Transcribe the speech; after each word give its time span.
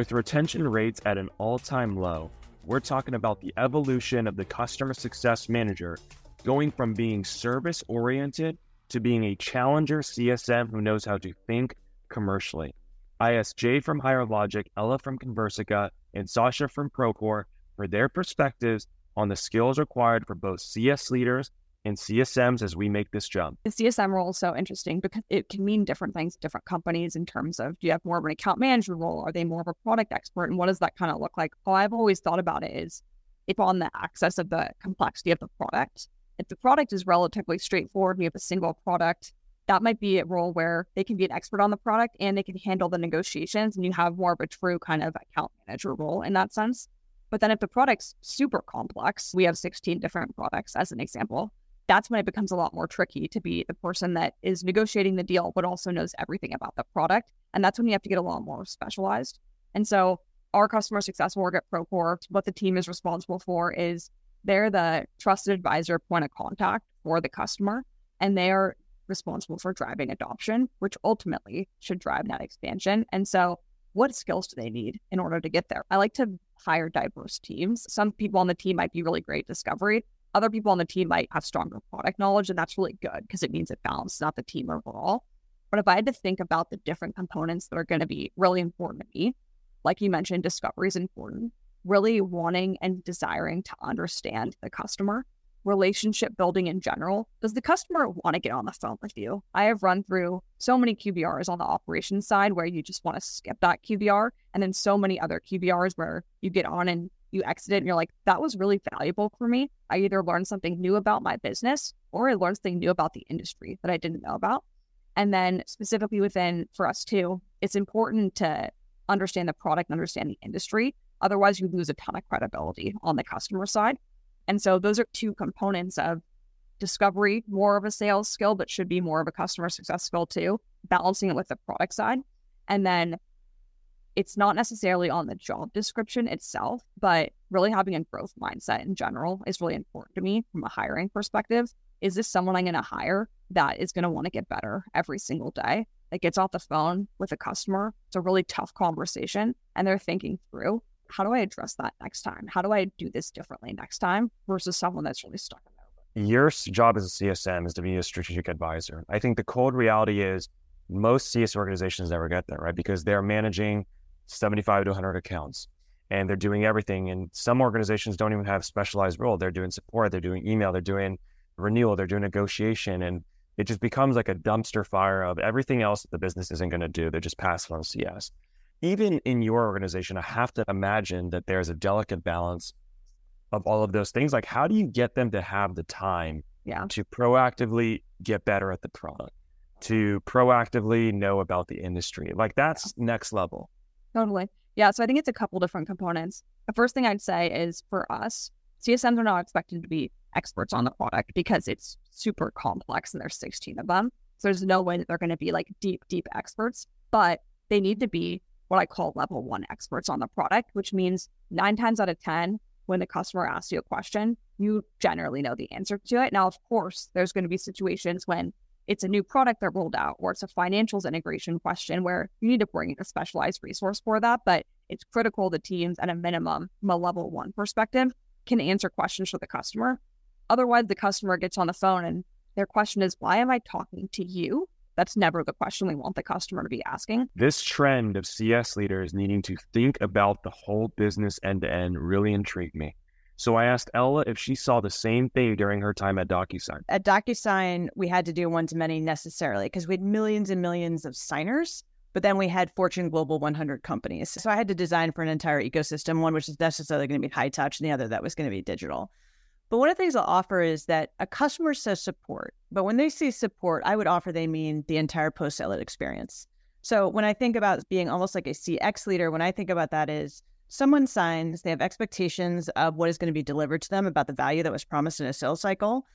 With 0.00 0.12
retention 0.12 0.66
rates 0.66 0.98
at 1.04 1.18
an 1.18 1.28
all 1.36 1.58
time 1.58 1.94
low, 1.94 2.30
we're 2.64 2.80
talking 2.80 3.12
about 3.12 3.42
the 3.42 3.52
evolution 3.58 4.26
of 4.26 4.34
the 4.34 4.46
customer 4.46 4.94
success 4.94 5.50
manager 5.50 5.98
going 6.42 6.70
from 6.70 6.94
being 6.94 7.22
service 7.22 7.84
oriented 7.86 8.56
to 8.88 8.98
being 8.98 9.24
a 9.24 9.34
challenger 9.34 10.00
CSM 10.00 10.70
who 10.70 10.80
knows 10.80 11.04
how 11.04 11.18
to 11.18 11.34
think 11.46 11.74
commercially. 12.08 12.74
ISJ 13.20 13.84
from 13.84 13.98
Higher 13.98 14.24
Logic, 14.24 14.66
Ella 14.74 14.98
from 14.98 15.18
Conversica, 15.18 15.90
and 16.14 16.30
Sasha 16.30 16.66
from 16.66 16.88
Procore 16.88 17.44
for 17.76 17.86
their 17.86 18.08
perspectives 18.08 18.86
on 19.18 19.28
the 19.28 19.36
skills 19.36 19.78
required 19.78 20.26
for 20.26 20.34
both 20.34 20.62
CS 20.62 21.10
leaders 21.10 21.50
and 21.84 21.96
CSMs 21.96 22.62
as 22.62 22.76
we 22.76 22.88
make 22.88 23.10
this 23.10 23.28
jump. 23.28 23.58
The 23.64 23.70
CSM 23.70 24.10
role 24.10 24.30
is 24.30 24.38
so 24.38 24.54
interesting 24.54 25.00
because 25.00 25.22
it 25.30 25.48
can 25.48 25.64
mean 25.64 25.84
different 25.84 26.14
things 26.14 26.34
to 26.34 26.40
different 26.40 26.66
companies 26.66 27.16
in 27.16 27.24
terms 27.24 27.58
of 27.58 27.78
do 27.78 27.86
you 27.86 27.92
have 27.92 28.04
more 28.04 28.18
of 28.18 28.24
an 28.24 28.30
account 28.30 28.58
manager 28.58 28.94
role? 28.94 29.24
Are 29.26 29.32
they 29.32 29.44
more 29.44 29.62
of 29.62 29.68
a 29.68 29.74
product 29.82 30.12
expert? 30.12 30.46
And 30.46 30.58
what 30.58 30.66
does 30.66 30.78
that 30.80 30.96
kind 30.96 31.10
of 31.10 31.20
look 31.20 31.36
like? 31.38 31.52
How 31.64 31.72
I've 31.72 31.92
always 31.92 32.20
thought 32.20 32.38
about 32.38 32.64
it 32.64 32.72
is 32.72 33.02
if 33.46 33.58
on 33.58 33.78
the 33.78 33.90
access 33.94 34.38
of 34.38 34.50
the 34.50 34.70
complexity 34.82 35.30
of 35.30 35.38
the 35.38 35.48
product, 35.56 36.08
if 36.38 36.48
the 36.48 36.56
product 36.56 36.92
is 36.92 37.06
relatively 37.06 37.58
straightforward, 37.58 38.18
we 38.18 38.24
have 38.24 38.34
a 38.34 38.40
single 38.40 38.74
product, 38.84 39.32
that 39.66 39.82
might 39.82 40.00
be 40.00 40.18
a 40.18 40.24
role 40.24 40.52
where 40.52 40.86
they 40.96 41.04
can 41.04 41.16
be 41.16 41.24
an 41.24 41.32
expert 41.32 41.60
on 41.60 41.70
the 41.70 41.76
product 41.76 42.16
and 42.20 42.36
they 42.36 42.42
can 42.42 42.56
handle 42.56 42.88
the 42.88 42.98
negotiations 42.98 43.76
and 43.76 43.84
you 43.84 43.92
have 43.92 44.16
more 44.16 44.32
of 44.32 44.40
a 44.40 44.46
true 44.46 44.78
kind 44.78 45.02
of 45.02 45.14
account 45.16 45.50
manager 45.66 45.94
role 45.94 46.22
in 46.22 46.32
that 46.34 46.52
sense. 46.52 46.88
But 47.30 47.40
then 47.40 47.52
if 47.52 47.60
the 47.60 47.68
product's 47.68 48.16
super 48.20 48.60
complex, 48.62 49.32
we 49.32 49.44
have 49.44 49.56
16 49.56 50.00
different 50.00 50.34
products 50.34 50.74
as 50.74 50.90
an 50.90 50.98
example 50.98 51.52
that's 51.90 52.08
when 52.08 52.20
it 52.20 52.26
becomes 52.26 52.52
a 52.52 52.56
lot 52.56 52.72
more 52.72 52.86
tricky 52.86 53.26
to 53.26 53.40
be 53.40 53.64
the 53.66 53.74
person 53.74 54.14
that 54.14 54.34
is 54.42 54.62
negotiating 54.62 55.16
the 55.16 55.24
deal, 55.24 55.50
but 55.56 55.64
also 55.64 55.90
knows 55.90 56.14
everything 56.20 56.54
about 56.54 56.76
the 56.76 56.84
product. 56.92 57.32
And 57.52 57.64
that's 57.64 57.80
when 57.80 57.88
you 57.88 57.92
have 57.92 58.02
to 58.02 58.08
get 58.08 58.16
a 58.18 58.22
lot 58.22 58.44
more 58.44 58.64
specialized. 58.64 59.40
And 59.74 59.88
so, 59.88 60.20
our 60.54 60.68
customer 60.68 61.00
success 61.00 61.36
org 61.36 61.56
at 61.56 61.64
Procore, 61.68 62.18
what 62.28 62.44
the 62.44 62.52
team 62.52 62.76
is 62.76 62.86
responsible 62.86 63.40
for 63.40 63.72
is 63.72 64.08
they're 64.44 64.70
the 64.70 65.04
trusted 65.18 65.52
advisor 65.52 65.98
point 65.98 66.24
of 66.24 66.30
contact 66.30 66.84
for 67.02 67.20
the 67.20 67.28
customer, 67.28 67.84
and 68.20 68.38
they 68.38 68.52
are 68.52 68.76
responsible 69.08 69.58
for 69.58 69.72
driving 69.72 70.12
adoption, 70.12 70.68
which 70.78 70.96
ultimately 71.02 71.68
should 71.80 71.98
drive 71.98 72.28
that 72.28 72.40
expansion. 72.40 73.04
And 73.10 73.26
so, 73.26 73.58
what 73.94 74.14
skills 74.14 74.46
do 74.46 74.60
they 74.60 74.70
need 74.70 75.00
in 75.10 75.18
order 75.18 75.40
to 75.40 75.48
get 75.48 75.68
there? 75.68 75.84
I 75.90 75.96
like 75.96 76.14
to 76.14 76.38
hire 76.64 76.88
diverse 76.88 77.40
teams. 77.40 77.92
Some 77.92 78.12
people 78.12 78.38
on 78.38 78.46
the 78.46 78.54
team 78.54 78.76
might 78.76 78.92
be 78.92 79.02
really 79.02 79.20
great 79.20 79.48
discovery, 79.48 80.04
other 80.34 80.50
people 80.50 80.72
on 80.72 80.78
the 80.78 80.84
team 80.84 81.08
might 81.08 81.28
have 81.32 81.44
stronger 81.44 81.78
product 81.90 82.18
knowledge, 82.18 82.50
and 82.50 82.58
that's 82.58 82.78
really 82.78 82.96
good 83.02 83.22
because 83.22 83.42
it 83.42 83.50
means 83.50 83.70
it 83.70 83.80
balances 83.82 84.22
out 84.22 84.36
the 84.36 84.42
team 84.42 84.70
overall. 84.70 85.24
But 85.70 85.80
if 85.80 85.88
I 85.88 85.94
had 85.94 86.06
to 86.06 86.12
think 86.12 86.40
about 86.40 86.70
the 86.70 86.76
different 86.78 87.14
components 87.14 87.68
that 87.68 87.76
are 87.76 87.84
going 87.84 88.00
to 88.00 88.06
be 88.06 88.32
really 88.36 88.60
important 88.60 89.02
to 89.02 89.18
me, 89.18 89.34
like 89.84 90.00
you 90.00 90.10
mentioned, 90.10 90.42
discovery 90.42 90.88
is 90.88 90.96
important. 90.96 91.52
Really 91.84 92.20
wanting 92.20 92.76
and 92.82 93.02
desiring 93.04 93.62
to 93.62 93.74
understand 93.80 94.56
the 94.62 94.68
customer, 94.68 95.24
relationship 95.64 96.36
building 96.36 96.66
in 96.66 96.80
general. 96.80 97.28
Does 97.40 97.54
the 97.54 97.62
customer 97.62 98.08
want 98.08 98.34
to 98.34 98.40
get 98.40 98.52
on 98.52 98.66
the 98.66 98.72
phone 98.72 98.98
with 99.00 99.16
you? 99.16 99.42
I 99.54 99.64
have 99.64 99.82
run 99.82 100.02
through 100.02 100.42
so 100.58 100.76
many 100.76 100.94
QBRs 100.94 101.48
on 101.48 101.58
the 101.58 101.64
operations 101.64 102.26
side 102.26 102.52
where 102.52 102.66
you 102.66 102.82
just 102.82 103.04
want 103.04 103.16
to 103.16 103.20
skip 103.20 103.58
that 103.60 103.82
QBR, 103.82 104.30
and 104.54 104.62
then 104.62 104.72
so 104.72 104.98
many 104.98 105.20
other 105.20 105.40
QBRs 105.40 105.92
where 105.96 106.24
you 106.40 106.50
get 106.50 106.66
on 106.66 106.88
and 106.88 107.10
you 107.32 107.42
exit 107.44 107.74
it 107.74 107.78
and 107.78 107.86
you're 107.86 107.96
like, 107.96 108.10
that 108.26 108.40
was 108.40 108.56
really 108.56 108.80
valuable 108.92 109.32
for 109.38 109.48
me. 109.48 109.70
I 109.88 109.98
either 109.98 110.22
learned 110.22 110.48
something 110.48 110.80
new 110.80 110.96
about 110.96 111.22
my 111.22 111.36
business 111.36 111.94
or 112.12 112.28
I 112.28 112.34
learned 112.34 112.56
something 112.56 112.78
new 112.78 112.90
about 112.90 113.12
the 113.12 113.24
industry 113.30 113.78
that 113.82 113.90
I 113.90 113.96
didn't 113.96 114.22
know 114.22 114.34
about. 114.34 114.64
And 115.16 115.32
then 115.34 115.62
specifically 115.66 116.20
within 116.20 116.66
for 116.74 116.88
us 116.88 117.04
too, 117.04 117.40
it's 117.60 117.74
important 117.74 118.34
to 118.36 118.70
understand 119.08 119.48
the 119.48 119.52
product 119.52 119.90
and 119.90 119.94
understand 119.94 120.30
the 120.30 120.38
industry. 120.42 120.94
Otherwise, 121.20 121.60
you 121.60 121.68
lose 121.72 121.88
a 121.88 121.94
ton 121.94 122.16
of 122.16 122.26
credibility 122.28 122.94
on 123.02 123.16
the 123.16 123.24
customer 123.24 123.66
side. 123.66 123.98
And 124.48 124.60
so 124.60 124.78
those 124.78 124.98
are 124.98 125.06
two 125.12 125.34
components 125.34 125.98
of 125.98 126.22
discovery, 126.78 127.44
more 127.46 127.76
of 127.76 127.84
a 127.84 127.90
sales 127.90 128.28
skill, 128.28 128.54
but 128.54 128.70
should 128.70 128.88
be 128.88 129.00
more 129.00 129.20
of 129.20 129.28
a 129.28 129.32
customer 129.32 129.68
success 129.68 130.02
skill 130.02 130.26
too, 130.26 130.60
balancing 130.88 131.28
it 131.28 131.36
with 131.36 131.48
the 131.48 131.56
product 131.56 131.92
side. 131.92 132.18
And 132.68 132.86
then 132.86 133.16
it's 134.16 134.36
not 134.36 134.56
necessarily 134.56 135.10
on 135.10 135.26
the 135.26 135.34
job 135.34 135.72
description 135.72 136.26
itself, 136.28 136.82
but 137.00 137.30
really 137.50 137.70
having 137.70 137.94
a 137.94 138.04
growth 138.04 138.32
mindset 138.40 138.82
in 138.82 138.94
general 138.94 139.42
is 139.46 139.60
really 139.60 139.74
important 139.74 140.14
to 140.14 140.20
me 140.20 140.44
from 140.52 140.64
a 140.64 140.68
hiring 140.68 141.08
perspective. 141.08 141.72
Is 142.00 142.14
this 142.14 142.28
someone 142.28 142.56
I'm 142.56 142.64
going 142.64 142.74
to 142.74 142.82
hire 142.82 143.28
that 143.50 143.78
is 143.78 143.92
going 143.92 144.02
to 144.04 144.10
want 144.10 144.26
to 144.26 144.30
get 144.30 144.48
better 144.48 144.84
every 144.94 145.18
single 145.18 145.50
day? 145.50 145.86
That 146.10 146.20
gets 146.20 146.38
off 146.38 146.50
the 146.50 146.58
phone 146.58 147.06
with 147.18 147.30
a 147.32 147.36
customer. 147.36 147.94
It's 148.08 148.16
a 148.16 148.20
really 148.20 148.42
tough 148.42 148.74
conversation, 148.74 149.54
and 149.76 149.86
they're 149.86 149.98
thinking 149.98 150.38
through 150.50 150.82
how 151.10 151.24
do 151.24 151.32
I 151.32 151.40
address 151.40 151.74
that 151.74 151.94
next 152.00 152.22
time? 152.22 152.46
How 152.48 152.62
do 152.62 152.72
I 152.72 152.86
do 152.96 153.10
this 153.10 153.30
differently 153.30 153.72
next 153.72 153.98
time 153.98 154.30
versus 154.46 154.76
someone 154.76 155.04
that's 155.04 155.24
really 155.24 155.38
stuck 155.38 155.60
in 155.66 155.72
there? 155.76 156.26
Your 156.26 156.50
job 156.50 156.96
as 156.96 157.04
a 157.06 157.24
CSM 157.24 157.66
is 157.66 157.74
to 157.74 157.82
be 157.82 157.96
a 157.96 158.02
strategic 158.02 158.48
advisor. 158.48 159.04
I 159.08 159.18
think 159.18 159.36
the 159.36 159.44
cold 159.44 159.74
reality 159.74 160.22
is 160.22 160.48
most 160.88 161.30
CS 161.30 161.56
organizations 161.56 162.10
never 162.10 162.28
get 162.28 162.46
there, 162.46 162.58
right? 162.58 162.74
Because 162.74 163.04
they're 163.04 163.22
managing 163.22 163.86
75 164.30 164.84
to 164.84 164.90
100 164.90 165.16
accounts 165.16 165.68
and 166.10 166.28
they're 166.28 166.36
doing 166.36 166.64
everything. 166.64 167.10
And 167.10 167.30
some 167.32 167.60
organizations 167.60 168.16
don't 168.16 168.32
even 168.32 168.44
have 168.44 168.64
specialized 168.64 169.20
role. 169.20 169.36
They're 169.36 169.50
doing 169.50 169.70
support, 169.70 170.10
they're 170.10 170.20
doing 170.20 170.46
email, 170.46 170.72
they're 170.72 170.80
doing 170.80 171.18
renewal, 171.56 171.96
they're 171.96 172.06
doing 172.06 172.22
negotiation. 172.22 173.02
And 173.02 173.22
it 173.56 173.64
just 173.64 173.80
becomes 173.80 174.16
like 174.16 174.28
a 174.28 174.34
dumpster 174.34 174.86
fire 174.86 175.22
of 175.22 175.38
everything 175.38 175.82
else 175.82 176.02
that 176.02 176.10
the 176.10 176.18
business 176.18 176.50
isn't 176.50 176.68
going 176.68 176.80
to 176.80 176.88
do. 176.88 177.10
They're 177.10 177.20
just 177.20 177.38
passing 177.38 177.76
on 177.76 177.84
CS. 177.84 178.32
Even 178.82 179.18
in 179.20 179.42
your 179.42 179.66
organization, 179.66 180.16
I 180.16 180.22
have 180.22 180.52
to 180.54 180.64
imagine 180.68 181.30
that 181.30 181.46
there's 181.46 181.68
a 181.68 181.74
delicate 181.74 182.24
balance 182.24 182.72
of 183.52 183.66
all 183.66 183.82
of 183.82 183.92
those 183.92 184.10
things. 184.10 184.32
Like, 184.32 184.46
how 184.46 184.66
do 184.66 184.74
you 184.74 184.86
get 184.86 185.14
them 185.14 185.30
to 185.32 185.42
have 185.42 185.74
the 185.74 185.82
time 185.84 186.42
yeah. 186.64 186.86
to 186.88 187.04
proactively 187.04 188.02
get 188.22 188.44
better 188.44 188.72
at 188.72 188.80
the 188.80 188.88
product, 188.88 189.32
to 189.82 190.20
proactively 190.20 191.12
know 191.12 191.40
about 191.40 191.68
the 191.68 191.78
industry? 191.78 192.32
Like, 192.34 192.54
that's 192.54 192.94
next 192.96 193.32
level. 193.32 193.68
Totally. 194.14 194.48
Yeah. 194.76 194.90
So 194.90 195.02
I 195.02 195.06
think 195.06 195.18
it's 195.18 195.28
a 195.28 195.32
couple 195.32 195.58
different 195.58 195.86
components. 195.86 196.42
The 196.66 196.72
first 196.72 196.94
thing 196.94 197.06
I'd 197.06 197.22
say 197.22 197.50
is 197.50 197.82
for 197.90 198.10
us, 198.10 198.50
CSMs 198.82 199.18
are 199.18 199.24
not 199.24 199.40
expected 199.40 199.82
to 199.82 199.88
be 199.88 200.10
experts 200.34 200.72
on 200.72 200.84
the 200.84 200.90
product 200.90 201.32
because 201.34 201.68
it's 201.68 201.96
super 202.10 202.50
complex 202.52 203.12
and 203.12 203.20
there's 203.20 203.36
16 203.36 203.78
of 203.78 203.86
them. 203.86 204.10
So 204.38 204.48
there's 204.48 204.62
no 204.62 204.80
way 204.80 204.96
that 204.96 205.08
they're 205.08 205.18
going 205.18 205.30
to 205.30 205.36
be 205.36 205.52
like 205.52 205.68
deep, 205.80 206.04
deep 206.08 206.26
experts, 206.34 206.86
but 207.10 207.40
they 207.68 207.80
need 207.80 208.00
to 208.00 208.08
be 208.08 208.40
what 208.68 208.78
I 208.78 208.86
call 208.86 209.12
level 209.16 209.42
one 209.42 209.66
experts 209.70 210.08
on 210.08 210.20
the 210.20 210.28
product, 210.28 210.70
which 210.74 210.94
means 210.94 211.28
nine 211.50 211.76
times 211.76 212.00
out 212.00 212.08
of 212.08 212.20
10, 212.20 212.58
when 212.86 213.00
the 213.00 213.06
customer 213.06 213.46
asks 213.46 213.70
you 213.70 213.78
a 213.78 213.82
question, 213.82 214.36
you 214.58 214.84
generally 214.98 215.42
know 215.42 215.54
the 215.54 215.70
answer 215.72 215.98
to 216.06 216.24
it. 216.24 216.32
Now, 216.32 216.46
of 216.46 216.56
course, 216.68 217.10
there's 217.12 217.32
going 217.32 217.44
to 217.44 217.48
be 217.48 217.56
situations 217.56 218.26
when 218.26 218.52
it's 218.90 219.04
a 219.04 219.08
new 219.08 219.22
product 219.22 219.60
that 219.60 219.70
rolled 219.70 219.94
out 219.94 220.16
or 220.18 220.32
it's 220.32 220.42
a 220.42 220.48
financials 220.48 221.06
integration 221.06 221.60
question 221.60 222.02
where 222.02 222.28
you 222.40 222.48
need 222.48 222.58
to 222.58 222.66
bring 222.66 222.90
in 222.90 222.96
a 222.98 223.04
specialized 223.04 223.60
resource 223.62 224.00
for 224.00 224.18
that. 224.18 224.40
But 224.44 224.66
it's 224.88 225.04
critical 225.04 225.48
the 225.48 225.60
teams 225.60 225.96
at 226.00 226.10
a 226.10 226.14
minimum 226.16 226.68
from 226.80 226.90
a 226.90 226.96
level 226.96 227.30
one 227.30 227.52
perspective 227.52 228.10
can 228.46 228.60
answer 228.60 228.90
questions 228.90 229.30
for 229.30 229.38
the 229.38 229.46
customer. 229.46 230.00
Otherwise, 230.50 230.86
the 230.88 230.96
customer 230.96 231.36
gets 231.36 231.56
on 231.56 231.68
the 231.68 231.72
phone 231.72 232.04
and 232.04 232.24
their 232.56 232.66
question 232.66 233.00
is, 233.00 233.14
why 233.20 233.36
am 233.36 233.48
I 233.48 233.60
talking 233.60 234.08
to 234.10 234.24
you? 234.24 234.68
That's 234.96 235.16
never 235.16 235.44
the 235.44 235.52
question 235.52 235.86
we 235.86 235.94
want 235.94 236.16
the 236.16 236.24
customer 236.24 236.64
to 236.64 236.68
be 236.68 236.84
asking. 236.84 237.28
This 237.36 237.62
trend 237.62 238.16
of 238.16 238.26
CS 238.26 238.76
leaders 238.76 239.14
needing 239.14 239.40
to 239.42 239.56
think 239.72 239.98
about 240.00 240.42
the 240.42 240.50
whole 240.50 240.88
business 240.96 241.38
end 241.44 241.60
to 241.60 241.72
end 241.72 241.96
really 241.96 242.32
intrigued 242.32 242.74
me. 242.74 242.96
So 243.40 243.56
I 243.56 243.64
asked 243.64 243.88
Ella 243.94 244.22
if 244.26 244.38
she 244.38 244.54
saw 244.54 244.82
the 244.82 244.90
same 244.90 245.30
thing 245.30 245.56
during 245.56 245.80
her 245.80 245.94
time 245.94 246.18
at 246.18 246.28
DocuSign. 246.28 246.82
At 246.90 247.06
DocuSign, 247.06 247.88
we 247.96 248.06
had 248.06 248.26
to 248.26 248.34
do 248.34 248.50
one 248.50 248.66
to 248.66 248.76
many 248.76 249.00
necessarily 249.00 249.64
because 249.64 249.88
we 249.88 249.94
had 249.94 250.02
millions 250.02 250.50
and 250.50 250.60
millions 250.60 251.06
of 251.06 251.16
signers, 251.16 251.82
but 252.12 252.22
then 252.22 252.36
we 252.36 252.48
had 252.48 252.70
Fortune 252.76 253.08
Global 253.08 253.38
100 253.38 253.82
companies. 253.82 254.28
So 254.28 254.50
I 254.50 254.56
had 254.56 254.68
to 254.68 254.74
design 254.74 255.12
for 255.12 255.22
an 255.22 255.28
entire 255.28 255.62
ecosystem, 255.62 256.20
one 256.20 256.34
which 256.34 256.50
is 256.50 256.60
necessarily 256.60 257.06
going 257.06 257.18
to 257.18 257.26
be 257.26 257.32
high 257.32 257.48
touch 257.48 257.80
and 257.80 257.88
the 257.88 257.92
other 257.92 258.08
that 258.08 258.22
was 258.22 258.34
going 258.34 258.46
to 258.46 258.54
be 258.54 258.60
digital. 258.60 259.10
But 259.70 259.78
one 259.78 259.88
of 259.88 259.96
the 259.96 260.02
things 260.02 260.16
I'll 260.16 260.24
offer 260.24 260.60
is 260.60 260.84
that 260.84 261.12
a 261.18 261.26
customer 261.26 261.72
says 261.72 262.02
support, 262.02 262.52
but 262.70 262.84
when 262.84 262.98
they 262.98 263.08
say 263.08 263.30
support, 263.30 263.82
I 263.86 263.96
would 263.96 264.06
offer 264.06 264.32
they 264.32 264.48
mean 264.48 264.84
the 264.86 264.98
entire 264.98 265.30
post 265.30 265.56
sale 265.56 265.72
experience. 265.72 266.46
So 266.82 267.08
when 267.08 267.24
I 267.24 267.32
think 267.32 267.56
about 267.56 267.88
being 267.88 268.10
almost 268.10 268.34
like 268.34 268.46
a 268.46 268.50
CX 268.50 269.06
leader, 269.06 269.30
when 269.30 269.40
I 269.40 269.50
think 269.50 269.70
about 269.70 269.92
that 269.92 270.10
is 270.10 270.42
someone 270.70 271.06
signs, 271.06 271.62
they 271.62 271.70
have 271.70 271.82
expectations 271.82 272.68
of 272.70 272.96
what 272.96 273.10
is 273.10 273.18
going 273.18 273.26
to 273.26 273.32
be 273.32 273.42
delivered 273.42 273.82
to 273.82 273.90
them 273.90 274.06
about 274.06 274.28
the 274.28 274.32
value 274.32 274.62
that 274.62 274.72
was 274.72 274.84
promised 274.84 275.20
in 275.20 275.26
a 275.26 275.32
sales 275.32 275.60
cycle. 275.60 276.06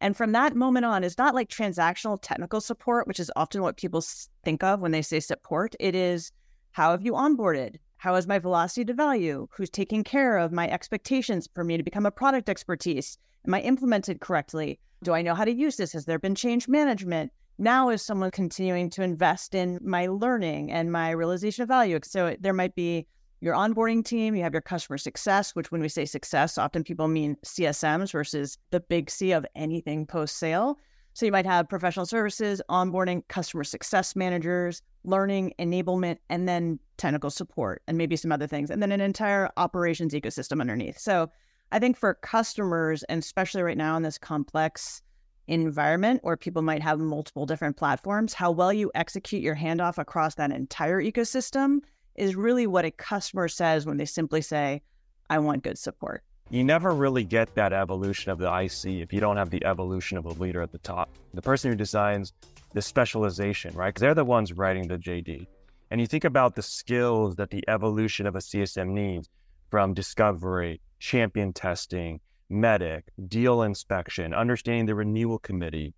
And 0.00 0.16
from 0.16 0.32
that 0.32 0.56
moment 0.56 0.84
on, 0.84 1.04
it's 1.04 1.16
not 1.16 1.34
like 1.34 1.48
transactional 1.48 2.18
technical 2.20 2.60
support, 2.60 3.06
which 3.06 3.20
is 3.20 3.30
often 3.36 3.62
what 3.62 3.76
people 3.76 4.04
think 4.44 4.62
of 4.64 4.80
when 4.80 4.90
they 4.90 5.00
say 5.02 5.20
support. 5.20 5.74
It 5.78 5.94
is 5.94 6.32
how 6.72 6.90
have 6.90 7.02
you 7.02 7.12
onboarded? 7.12 7.76
How 7.98 8.16
is 8.16 8.26
my 8.26 8.38
velocity 8.38 8.84
to 8.86 8.94
value? 8.94 9.46
Who's 9.52 9.70
taking 9.70 10.02
care 10.02 10.38
of 10.38 10.52
my 10.52 10.68
expectations 10.68 11.48
for 11.54 11.62
me 11.62 11.76
to 11.76 11.82
become 11.82 12.06
a 12.06 12.10
product 12.10 12.48
expertise? 12.48 13.16
Am 13.46 13.54
I 13.54 13.60
implemented 13.60 14.20
correctly? 14.20 14.80
Do 15.04 15.12
I 15.12 15.22
know 15.22 15.34
how 15.34 15.44
to 15.44 15.54
use 15.54 15.76
this? 15.76 15.92
Has 15.92 16.06
there 16.06 16.18
been 16.18 16.34
change 16.34 16.66
management? 16.66 17.30
Now 17.58 17.90
is 17.90 18.02
someone 18.02 18.30
continuing 18.30 18.90
to 18.90 19.02
invest 19.02 19.54
in 19.54 19.78
my 19.82 20.06
learning 20.06 20.72
and 20.72 20.90
my 20.90 21.10
realization 21.10 21.62
of 21.62 21.68
value? 21.68 22.00
So 22.02 22.36
there 22.40 22.54
might 22.54 22.74
be 22.74 23.06
your 23.40 23.54
onboarding 23.54 24.04
team, 24.04 24.34
you 24.34 24.42
have 24.42 24.52
your 24.52 24.60
customer 24.60 24.98
success, 24.98 25.54
which 25.54 25.72
when 25.72 25.80
we 25.80 25.88
say 25.88 26.04
success, 26.04 26.58
often 26.58 26.84
people 26.84 27.08
mean 27.08 27.36
CSMs 27.44 28.12
versus 28.12 28.58
the 28.70 28.80
big 28.80 29.10
C 29.10 29.32
of 29.32 29.46
anything 29.54 30.06
post 30.06 30.36
sale. 30.36 30.78
So 31.14 31.26
you 31.26 31.32
might 31.32 31.46
have 31.46 31.68
professional 31.68 32.06
services, 32.06 32.62
onboarding, 32.70 33.26
customer 33.28 33.64
success 33.64 34.14
managers, 34.14 34.82
learning, 35.04 35.54
enablement, 35.58 36.18
and 36.28 36.48
then 36.48 36.78
technical 36.98 37.30
support, 37.30 37.82
and 37.88 37.96
maybe 37.98 38.14
some 38.14 38.30
other 38.30 38.46
things, 38.46 38.70
and 38.70 38.82
then 38.82 38.92
an 38.92 39.00
entire 39.00 39.50
operations 39.56 40.12
ecosystem 40.12 40.60
underneath. 40.60 40.98
So 40.98 41.30
I 41.72 41.78
think 41.78 41.96
for 41.96 42.14
customers, 42.14 43.02
and 43.04 43.22
especially 43.22 43.62
right 43.62 43.76
now 43.76 43.96
in 43.96 44.02
this 44.02 44.18
complex 44.18 45.02
environment 45.48 46.20
where 46.22 46.36
people 46.36 46.62
might 46.62 46.82
have 46.82 46.98
multiple 46.98 47.46
different 47.46 47.76
platforms, 47.76 48.34
how 48.34 48.50
well 48.50 48.72
you 48.72 48.90
execute 48.94 49.42
your 49.42 49.56
handoff 49.56 49.98
across 49.98 50.36
that 50.36 50.52
entire 50.52 51.02
ecosystem 51.02 51.80
is 52.20 52.36
really 52.36 52.66
what 52.66 52.84
a 52.84 52.90
customer 52.90 53.48
says 53.48 53.86
when 53.86 53.96
they 53.96 54.04
simply 54.04 54.42
say, 54.42 54.82
I 55.30 55.38
want 55.38 55.62
good 55.62 55.78
support. 55.78 56.22
You 56.50 56.64
never 56.64 56.92
really 56.92 57.24
get 57.24 57.54
that 57.54 57.72
evolution 57.72 58.30
of 58.30 58.38
the 58.38 58.52
IC 58.52 59.00
if 59.00 59.12
you 59.12 59.20
don't 59.20 59.38
have 59.38 59.48
the 59.48 59.64
evolution 59.64 60.18
of 60.18 60.26
a 60.26 60.32
leader 60.32 60.60
at 60.60 60.70
the 60.70 60.78
top. 60.78 61.08
The 61.32 61.40
person 61.40 61.70
who 61.70 61.76
designs 61.76 62.34
the 62.74 62.82
specialization, 62.82 63.72
right? 63.74 63.88
Because 63.88 64.02
they're 64.02 64.14
the 64.14 64.24
ones 64.24 64.52
writing 64.52 64.86
the 64.86 64.98
JD. 64.98 65.46
And 65.90 65.98
you 65.98 66.06
think 66.06 66.24
about 66.24 66.54
the 66.54 66.62
skills 66.62 67.36
that 67.36 67.50
the 67.50 67.64
evolution 67.68 68.26
of 68.26 68.36
a 68.36 68.40
CSM 68.40 68.88
needs 68.88 69.30
from 69.70 69.94
discovery, 69.94 70.80
champion 70.98 71.54
testing, 71.54 72.20
MEDDIC, 72.50 73.04
deal 73.28 73.62
inspection, 73.62 74.34
understanding 74.34 74.84
the 74.84 74.94
renewal 74.94 75.38
committee. 75.38 75.94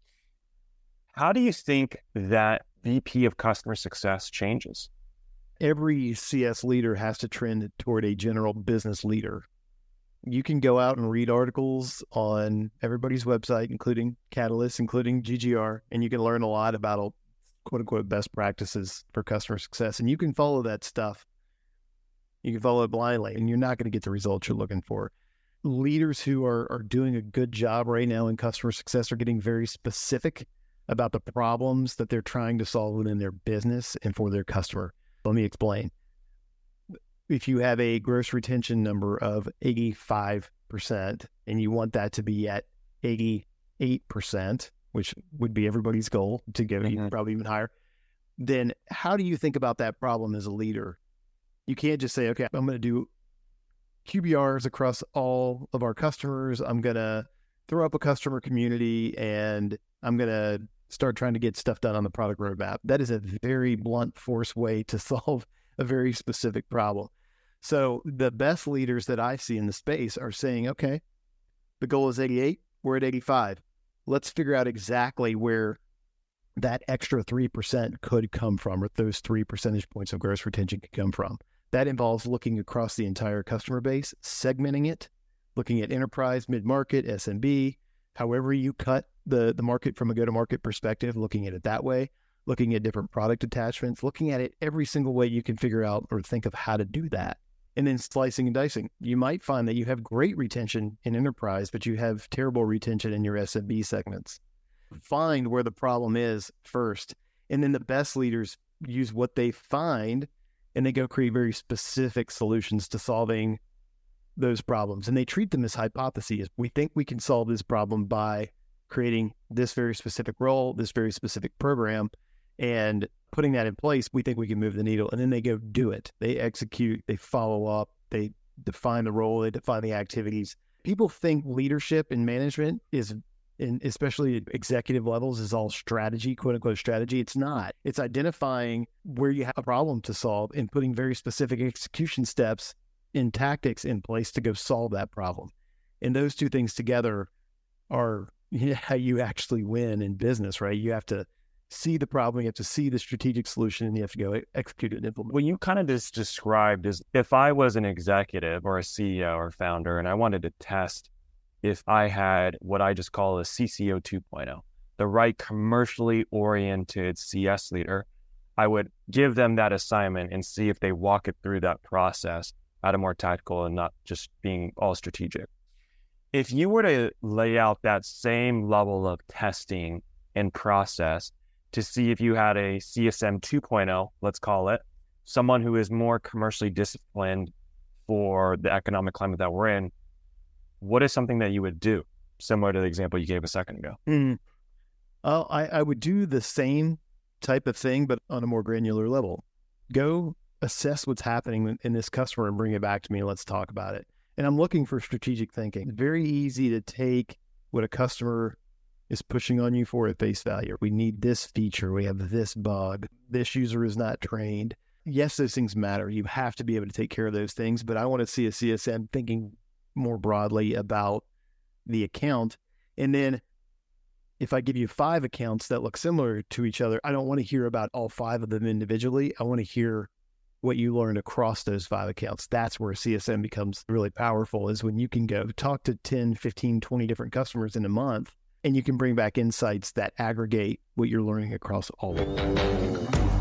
How 1.14 1.32
do 1.32 1.40
you 1.40 1.52
think 1.52 1.96
that 2.14 2.62
VP 2.84 3.24
of 3.24 3.36
customer 3.36 3.74
success 3.74 4.30
changes? 4.30 4.88
Every 5.62 6.12
CS 6.14 6.64
leader 6.64 6.96
has 6.96 7.18
to 7.18 7.28
trend 7.28 7.70
toward 7.78 8.04
a 8.04 8.16
general 8.16 8.52
business 8.52 9.04
leader. 9.04 9.44
You 10.24 10.42
can 10.42 10.58
go 10.58 10.80
out 10.80 10.96
and 10.96 11.08
read 11.08 11.30
articles 11.30 12.02
on 12.10 12.72
everybody's 12.82 13.22
website, 13.22 13.70
including 13.70 14.16
Catalyst, 14.32 14.80
including 14.80 15.22
GGR, 15.22 15.78
and 15.92 16.02
you 16.02 16.10
can 16.10 16.20
learn 16.20 16.42
a 16.42 16.48
lot 16.48 16.74
about 16.74 17.14
quote 17.64 17.80
unquote 17.80 18.08
best 18.08 18.32
practices 18.32 19.04
for 19.12 19.22
customer 19.22 19.56
success. 19.56 20.00
And 20.00 20.10
you 20.10 20.16
can 20.16 20.34
follow 20.34 20.62
that 20.62 20.82
stuff. 20.82 21.24
You 22.42 22.50
can 22.50 22.60
follow 22.60 22.82
it 22.82 22.90
blindly, 22.90 23.36
and 23.36 23.48
you're 23.48 23.56
not 23.56 23.78
going 23.78 23.84
to 23.84 23.90
get 23.90 24.02
the 24.02 24.10
results 24.10 24.48
you're 24.48 24.56
looking 24.58 24.82
for 24.82 25.12
leaders 25.64 26.20
who 26.20 26.44
are, 26.44 26.66
are 26.72 26.82
doing 26.82 27.14
a 27.14 27.22
good 27.22 27.52
job 27.52 27.86
right 27.86 28.08
now 28.08 28.26
in 28.26 28.36
customer 28.36 28.72
success 28.72 29.12
are 29.12 29.16
getting 29.16 29.40
very 29.40 29.66
specific 29.66 30.46
about 30.88 31.12
the 31.12 31.20
problems 31.20 31.94
that 31.94 32.08
they're 32.08 32.20
trying 32.20 32.58
to 32.58 32.66
solve 32.66 32.94
within 32.94 33.18
their 33.18 33.30
business 33.30 33.96
and 34.02 34.16
for 34.16 34.28
their 34.28 34.42
customer. 34.42 34.92
Let 35.24 35.34
me 35.34 35.44
explain. 35.44 35.90
If 37.28 37.48
you 37.48 37.58
have 37.58 37.80
a 37.80 37.98
gross 38.00 38.32
retention 38.32 38.82
number 38.82 39.16
of 39.16 39.48
85% 39.64 41.26
and 41.46 41.60
you 41.60 41.70
want 41.70 41.92
that 41.94 42.12
to 42.12 42.22
be 42.22 42.48
at 42.48 42.64
88%, 43.04 44.70
which 44.92 45.14
would 45.38 45.54
be 45.54 45.66
everybody's 45.66 46.08
goal 46.08 46.42
to 46.54 46.64
go 46.64 46.80
mm-hmm. 46.80 47.08
probably 47.08 47.32
even 47.32 47.44
higher, 47.44 47.70
then 48.38 48.72
how 48.90 49.16
do 49.16 49.24
you 49.24 49.36
think 49.36 49.56
about 49.56 49.78
that 49.78 49.98
problem 49.98 50.34
as 50.34 50.46
a 50.46 50.50
leader? 50.50 50.98
You 51.66 51.76
can't 51.76 52.00
just 52.00 52.14
say, 52.14 52.28
okay, 52.28 52.46
I'm 52.52 52.66
going 52.66 52.74
to 52.74 52.78
do 52.78 53.08
QBRs 54.08 54.66
across 54.66 55.02
all 55.14 55.69
of 55.72 55.82
our 55.82 55.94
customers. 55.94 56.60
I'm 56.60 56.80
going 56.80 56.96
to 56.96 57.24
throw 57.69 57.86
up 57.86 57.94
a 57.94 57.98
customer 57.98 58.40
community 58.40 59.16
and 59.16 59.78
I'm 60.02 60.16
going 60.16 60.28
to 60.28 60.60
start 60.92 61.16
trying 61.16 61.32
to 61.32 61.40
get 61.40 61.56
stuff 61.56 61.80
done 61.80 61.96
on 61.96 62.04
the 62.04 62.10
product 62.10 62.40
roadmap. 62.40 62.78
That 62.84 63.00
is 63.00 63.10
a 63.10 63.18
very 63.18 63.76
blunt 63.76 64.18
force 64.18 64.54
way 64.54 64.82
to 64.84 64.98
solve 64.98 65.46
a 65.78 65.84
very 65.84 66.12
specific 66.12 66.68
problem. 66.68 67.08
So 67.60 68.02
the 68.04 68.30
best 68.30 68.66
leaders 68.66 69.06
that 69.06 69.20
I 69.20 69.36
see 69.36 69.56
in 69.56 69.66
the 69.66 69.72
space 69.72 70.16
are 70.16 70.32
saying, 70.32 70.68
okay, 70.68 71.00
the 71.80 71.86
goal 71.86 72.08
is 72.08 72.20
88, 72.20 72.60
we're 72.82 72.96
at 72.96 73.04
85. 73.04 73.60
Let's 74.06 74.30
figure 74.30 74.54
out 74.54 74.66
exactly 74.66 75.34
where 75.34 75.78
that 76.56 76.82
extra 76.88 77.24
3% 77.24 78.00
could 78.02 78.30
come 78.32 78.58
from, 78.58 78.84
or 78.84 78.88
those 78.96 79.20
three 79.20 79.44
percentage 79.44 79.88
points 79.88 80.12
of 80.12 80.18
gross 80.18 80.44
retention 80.44 80.80
could 80.80 80.92
come 80.92 81.12
from. 81.12 81.38
That 81.70 81.88
involves 81.88 82.26
looking 82.26 82.58
across 82.58 82.96
the 82.96 83.06
entire 83.06 83.42
customer 83.42 83.80
base, 83.80 84.12
segmenting 84.22 84.90
it, 84.90 85.08
looking 85.56 85.80
at 85.80 85.92
enterprise, 85.92 86.48
mid 86.48 86.66
market, 86.66 87.06
SMB, 87.06 87.76
however 88.14 88.52
you 88.52 88.72
cut 88.72 89.06
the, 89.26 89.52
the 89.54 89.62
market 89.62 89.96
from 89.96 90.10
a 90.10 90.14
go 90.14 90.24
to 90.24 90.32
market 90.32 90.62
perspective, 90.62 91.16
looking 91.16 91.46
at 91.46 91.54
it 91.54 91.64
that 91.64 91.84
way, 91.84 92.10
looking 92.46 92.74
at 92.74 92.82
different 92.82 93.10
product 93.10 93.44
attachments, 93.44 94.02
looking 94.02 94.30
at 94.30 94.40
it 94.40 94.54
every 94.60 94.84
single 94.84 95.14
way 95.14 95.26
you 95.26 95.42
can 95.42 95.56
figure 95.56 95.84
out 95.84 96.06
or 96.10 96.20
think 96.20 96.46
of 96.46 96.54
how 96.54 96.76
to 96.76 96.84
do 96.84 97.08
that. 97.10 97.38
And 97.74 97.86
then 97.86 97.96
slicing 97.96 98.46
and 98.46 98.54
dicing. 98.54 98.90
You 99.00 99.16
might 99.16 99.42
find 99.42 99.66
that 99.66 99.76
you 99.76 99.86
have 99.86 100.02
great 100.02 100.36
retention 100.36 100.98
in 101.04 101.16
enterprise, 101.16 101.70
but 101.70 101.86
you 101.86 101.96
have 101.96 102.28
terrible 102.28 102.66
retention 102.66 103.14
in 103.14 103.24
your 103.24 103.36
SMB 103.36 103.86
segments. 103.86 104.40
Find 105.00 105.48
where 105.48 105.62
the 105.62 105.70
problem 105.70 106.16
is 106.16 106.52
first. 106.64 107.14
And 107.48 107.62
then 107.62 107.72
the 107.72 107.80
best 107.80 108.14
leaders 108.14 108.58
use 108.86 109.12
what 109.12 109.36
they 109.36 109.52
find 109.52 110.28
and 110.74 110.84
they 110.84 110.92
go 110.92 111.06
create 111.06 111.32
very 111.32 111.52
specific 111.52 112.30
solutions 112.30 112.88
to 112.88 112.98
solving 112.98 113.58
those 114.37 114.61
problems. 114.61 115.08
And 115.08 115.17
they 115.17 115.25
treat 115.25 115.50
them 115.50 115.64
as 115.64 115.75
hypotheses. 115.75 116.49
We 116.56 116.69
think 116.69 116.93
we 116.94 117.05
can 117.05 117.19
solve 117.19 117.49
this 117.49 117.62
problem 117.62 118.05
by 118.05 118.50
creating 118.88 119.32
this 119.50 119.73
very 119.73 119.94
specific 119.94 120.37
role, 120.38 120.75
this 120.75 120.93
very 120.93 121.12
specific 121.12 121.52
program, 121.58 122.11
and 122.58 123.08
putting 123.31 123.52
that 123.52 123.67
in 123.67 123.75
place. 123.76 124.08
We 124.12 124.23
think 124.23 124.38
we 124.38 124.46
can 124.46 124.61
move 124.61 124.75
the 124.75 124.82
needle. 124.82 125.08
And 125.11 125.20
then 125.20 125.31
they 125.31 125.40
go 125.40 125.56
do 125.58 125.90
it. 125.90 126.12
They 126.20 126.37
execute, 126.38 127.02
they 127.06 127.17
follow 127.17 127.67
up, 127.67 127.90
they 128.11 128.32
define 128.64 129.05
the 129.05 129.12
role, 129.12 129.40
they 129.40 129.50
define 129.50 129.82
the 129.82 129.94
activities. 129.94 130.56
People 130.82 131.08
think 131.08 131.44
leadership 131.46 132.08
and 132.11 132.26
management 132.26 132.82
is 132.93 133.14
and 133.58 133.82
especially 133.84 134.43
executive 134.52 135.06
levels 135.06 135.38
is 135.38 135.52
all 135.52 135.70
strategy, 135.70 136.34
quote 136.34 136.55
unquote 136.55 136.79
strategy. 136.79 137.20
It's 137.20 137.37
not. 137.37 137.75
It's 137.84 137.99
identifying 137.99 138.88
where 139.05 139.31
you 139.31 139.44
have 139.44 139.55
a 139.56 139.62
problem 139.62 140.00
to 140.02 140.14
solve 140.14 140.50
and 140.55 140.70
putting 140.70 140.94
very 140.94 141.14
specific 141.14 141.61
execution 141.61 142.25
steps 142.25 142.75
and 143.14 143.32
tactics 143.32 143.84
in 143.84 144.02
place 144.02 144.30
to 144.32 144.40
go 144.40 144.52
solve 144.52 144.92
that 144.92 145.10
problem. 145.10 145.50
And 146.00 146.14
those 146.14 146.34
two 146.34 146.48
things 146.48 146.74
together 146.74 147.28
are 147.90 148.28
how 148.74 148.94
you 148.94 149.20
actually 149.20 149.64
win 149.64 150.02
in 150.02 150.14
business, 150.14 150.60
right? 150.60 150.76
You 150.76 150.92
have 150.92 151.06
to 151.06 151.26
see 151.70 151.96
the 151.96 152.06
problem, 152.06 152.42
you 152.42 152.48
have 152.48 152.54
to 152.54 152.64
see 152.64 152.90
the 152.90 152.98
strategic 152.98 153.46
solution, 153.46 153.86
and 153.86 153.96
you 153.96 154.02
have 154.02 154.12
to 154.12 154.19
go 154.19 154.40
execute 154.54 154.92
it 154.92 154.96
and 154.96 155.06
implement. 155.06 155.34
What 155.34 155.44
you 155.44 155.56
kind 155.56 155.78
of 155.78 155.86
just 155.86 156.14
described 156.14 156.86
is 156.86 157.02
if 157.14 157.32
I 157.32 157.52
was 157.52 157.76
an 157.76 157.84
executive 157.84 158.66
or 158.66 158.78
a 158.78 158.82
CEO 158.82 159.34
or 159.36 159.50
founder 159.50 159.98
and 159.98 160.06
I 160.06 160.14
wanted 160.14 160.42
to 160.42 160.52
test 160.60 161.08
if 161.62 161.82
I 161.86 162.08
had 162.08 162.56
what 162.60 162.82
I 162.82 162.92
just 162.92 163.12
call 163.12 163.38
a 163.38 163.42
CCO 163.42 164.02
2.0, 164.02 164.60
the 164.98 165.06
right 165.06 165.36
commercially 165.38 166.26
oriented 166.31 167.16
CS 167.19 167.72
leader, 167.72 168.04
I 168.58 168.66
would 168.66 168.90
give 169.10 169.34
them 169.34 169.56
that 169.56 169.72
assignment 169.72 170.32
and 170.32 170.44
see 170.44 170.69
if 170.69 170.78
they 170.81 170.92
walk 170.92 171.28
it 171.28 171.36
through 171.42 171.60
that 171.60 171.82
process 171.82 172.52
at 172.84 172.94
a 172.94 172.98
more 172.98 173.15
tactical 173.15 173.65
and 173.65 173.74
not 173.74 173.93
just 174.05 174.31
being 174.43 174.72
all 174.77 174.94
strategic. 174.94 175.46
If 176.32 176.53
you 176.53 176.69
were 176.69 176.82
to 176.82 177.10
lay 177.20 177.58
out 177.58 177.79
that 177.82 178.05
same 178.05 178.69
level 178.69 179.06
of 179.06 179.20
testing 179.29 180.03
and 180.34 180.53
process 180.53 181.31
to 181.72 181.82
see 181.82 182.10
if 182.10 182.20
you 182.20 182.34
had 182.34 182.56
a 182.56 182.79
CSM 182.79 183.41
2.0, 183.41 184.08
let's 184.20 184.39
call 184.39 184.69
it, 184.70 184.81
someone 185.24 185.62
who 185.62 185.77
is 185.77 185.91
more 185.91 186.19
commercially 186.19 186.70
disciplined 186.70 187.51
for 188.06 188.56
the 188.58 188.72
economic 188.72 189.15
climate 189.15 189.39
that 189.39 189.53
we're 189.53 189.69
in, 189.69 189.93
what 190.81 191.03
is 191.03 191.12
something 191.12 191.39
that 191.39 191.53
you 191.53 191.62
would 191.62 191.79
do 191.79 192.03
similar 192.41 192.72
to 192.72 192.81
the 192.81 192.86
example 192.86 193.19
you 193.19 193.27
gave 193.27 193.44
a 193.44 193.48
second 193.48 193.77
ago? 193.77 193.94
Mm. 194.08 194.39
I, 195.24 195.67
I 195.67 195.82
would 195.82 196.01
do 196.01 196.27
the 196.27 196.41
same 196.41 196.98
type 197.41 197.67
of 197.67 197.77
thing, 197.77 198.06
but 198.06 198.19
on 198.29 198.43
a 198.43 198.46
more 198.46 198.62
granular 198.62 199.08
level. 199.08 199.44
Go 199.93 200.34
assess 200.62 201.06
what's 201.06 201.20
happening 201.20 201.78
in 201.82 201.92
this 201.92 202.08
customer 202.08 202.48
and 202.48 202.56
bring 202.56 202.72
it 202.72 202.81
back 202.81 203.02
to 203.02 203.12
me 203.12 203.22
let's 203.22 203.44
talk 203.44 203.70
about 203.70 203.94
it. 203.94 204.06
And 204.38 204.46
I'm 204.46 204.56
looking 204.56 204.86
for 204.86 204.98
strategic 205.00 205.52
thinking. 205.52 205.88
It's 205.88 205.98
very 205.98 206.24
easy 206.24 206.70
to 206.70 206.81
take 206.81 207.38
what 207.70 207.84
a 207.84 207.88
customer 207.88 208.56
is 209.10 209.20
pushing 209.20 209.60
on 209.60 209.74
you 209.74 209.84
for 209.84 210.08
at 210.08 210.19
face 210.19 210.42
value. 210.42 210.76
We 210.81 210.90
need 210.90 211.20
this 211.20 211.44
feature. 211.46 211.92
We 211.92 212.06
have 212.06 212.31
this 212.31 212.54
bug. 212.54 213.06
This 213.28 213.54
user 213.54 213.84
is 213.84 213.96
not 213.96 214.22
trained. 214.22 214.74
Yes, 215.04 215.36
those 215.36 215.54
things 215.54 215.76
matter. 215.76 216.08
You 216.08 216.24
have 216.24 216.56
to 216.56 216.64
be 216.64 216.76
able 216.76 216.86
to 216.86 216.92
take 216.92 217.10
care 217.10 217.26
of 217.26 217.34
those 217.34 217.52
things, 217.52 217.82
but 217.82 217.96
I 217.96 218.06
want 218.06 218.20
to 218.20 218.26
see 218.26 218.46
a 218.46 218.50
CSM 218.50 219.10
thinking 219.10 219.52
more 219.94 220.16
broadly 220.16 220.74
about 220.74 221.24
the 221.86 222.04
account. 222.04 222.56
And 222.96 223.14
then 223.14 223.42
if 224.38 224.52
I 224.52 224.60
give 224.60 224.76
you 224.76 224.88
five 224.88 225.24
accounts 225.24 225.69
that 225.69 225.82
look 225.82 225.96
similar 225.96 226.42
to 226.42 226.64
each 226.64 226.81
other, 226.81 227.00
I 227.04 227.12
don't 227.12 227.26
want 227.26 227.40
to 227.40 227.46
hear 227.46 227.66
about 227.66 227.90
all 227.92 228.08
five 228.08 228.42
of 228.42 228.48
them 228.48 228.66
individually. 228.66 229.34
I 229.38 229.42
want 229.42 229.58
to 229.58 229.64
hear 229.64 230.08
what 230.62 230.76
you 230.76 230.96
learn 230.96 231.16
across 231.16 231.64
those 231.64 231.86
five 231.86 232.08
accounts. 232.08 232.46
That's 232.46 232.81
where 232.81 232.94
CSM 232.94 233.42
becomes 233.42 233.84
really 233.88 234.10
powerful 234.10 234.69
is 234.69 234.82
when 234.82 234.96
you 234.96 235.08
can 235.08 235.26
go 235.26 235.48
talk 235.56 235.82
to 235.84 235.96
10, 235.96 236.36
15, 236.36 236.81
20 236.81 237.06
different 237.06 237.32
customers 237.32 237.76
in 237.76 237.84
a 237.84 237.90
month 237.90 238.32
and 238.64 238.76
you 238.76 238.82
can 238.82 238.96
bring 238.96 239.16
back 239.16 239.38
insights 239.38 239.90
that 239.92 240.14
aggregate 240.19 240.81
what 240.94 241.08
you're 241.08 241.22
learning 241.22 241.52
across 241.52 241.90
all 241.98 242.19
of 242.19 242.36
them. 242.36 243.31